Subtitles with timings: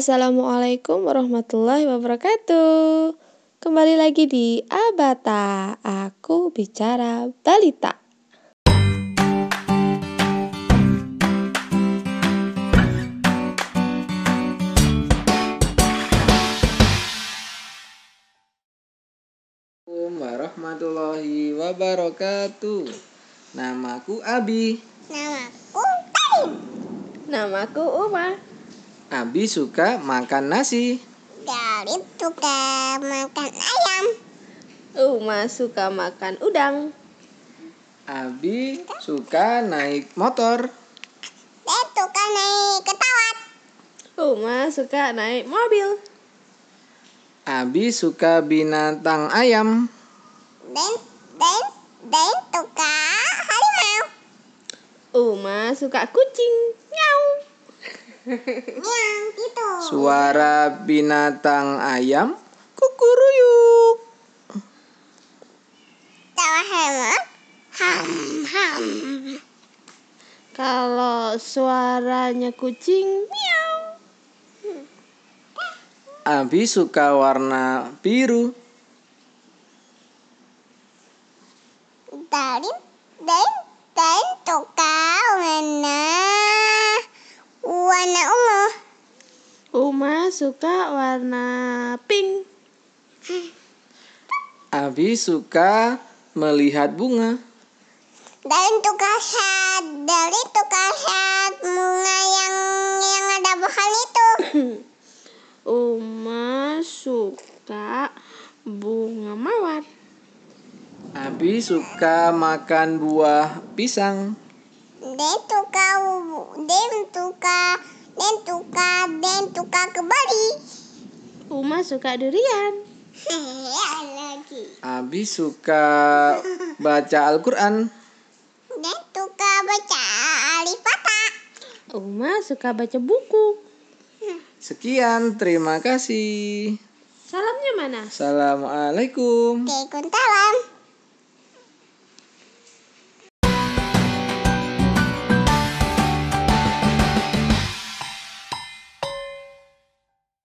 [0.00, 3.12] Assalamualaikum warahmatullahi wabarakatuh.
[3.60, 5.76] Kembali lagi di Abata.
[5.84, 8.00] Aku bicara balita.
[19.84, 22.88] Assalamualaikum warahmatullahi wabarakatuh.
[23.52, 24.80] Namaku Abi.
[25.12, 26.50] Namaku Karim.
[27.28, 28.49] Namaku Uma.
[29.10, 31.02] Abi suka makan nasi.
[31.42, 32.58] Karim suka
[33.02, 34.06] makan ayam.
[35.18, 36.94] Uma suka makan udang.
[38.06, 40.70] Abi suka naik motor.
[41.66, 43.36] Dan suka naik ketawat.
[44.14, 45.98] Uma suka naik mobil.
[47.50, 49.90] Abi suka binatang ayam.
[50.70, 50.94] Dan
[51.34, 51.62] dan
[52.06, 52.94] dan suka
[53.42, 54.02] harimau.
[55.18, 56.79] Uma suka kucing.
[58.30, 59.68] Yang gitu.
[59.90, 62.38] Suara binatang ayam
[62.78, 63.98] kukuruyuk.
[66.38, 67.22] Tawa hemat.
[67.80, 68.08] Ham
[68.46, 68.82] ham.
[70.54, 73.74] Kalau suaranya kucing, miau.
[76.22, 78.54] Abi suka warna biru.
[82.30, 82.78] Karim
[83.26, 83.50] dan
[83.90, 84.98] dan suka
[85.42, 86.02] warna
[87.66, 88.64] warna ungu.
[89.70, 92.42] Uma suka warna pink.
[94.74, 95.94] Abi suka
[96.34, 97.38] melihat bunga.
[98.42, 102.56] Dan suka lihat dari suka lihat bunga yang
[102.98, 104.28] yang ada bahan itu.
[105.94, 108.10] Uma suka
[108.66, 109.86] bunga mawar.
[111.14, 114.34] Abi suka makan buah pisang.
[114.98, 115.88] Dan suka
[116.58, 117.78] dan suka
[118.16, 120.46] dan suka dan suka kembali.
[121.50, 122.86] Uma suka durian.
[123.26, 124.62] Lagi.
[124.80, 125.84] Abi suka
[126.78, 127.90] baca Al-Quran.
[128.70, 130.02] Dan suka baca
[130.62, 131.20] alifata.
[131.98, 133.58] Uma suka baca buku.
[134.60, 136.76] Sekian, terima kasih.
[137.26, 138.00] Salamnya mana?
[138.06, 139.66] Assalamualaikum.
[139.66, 140.69] Waalaikumsalam.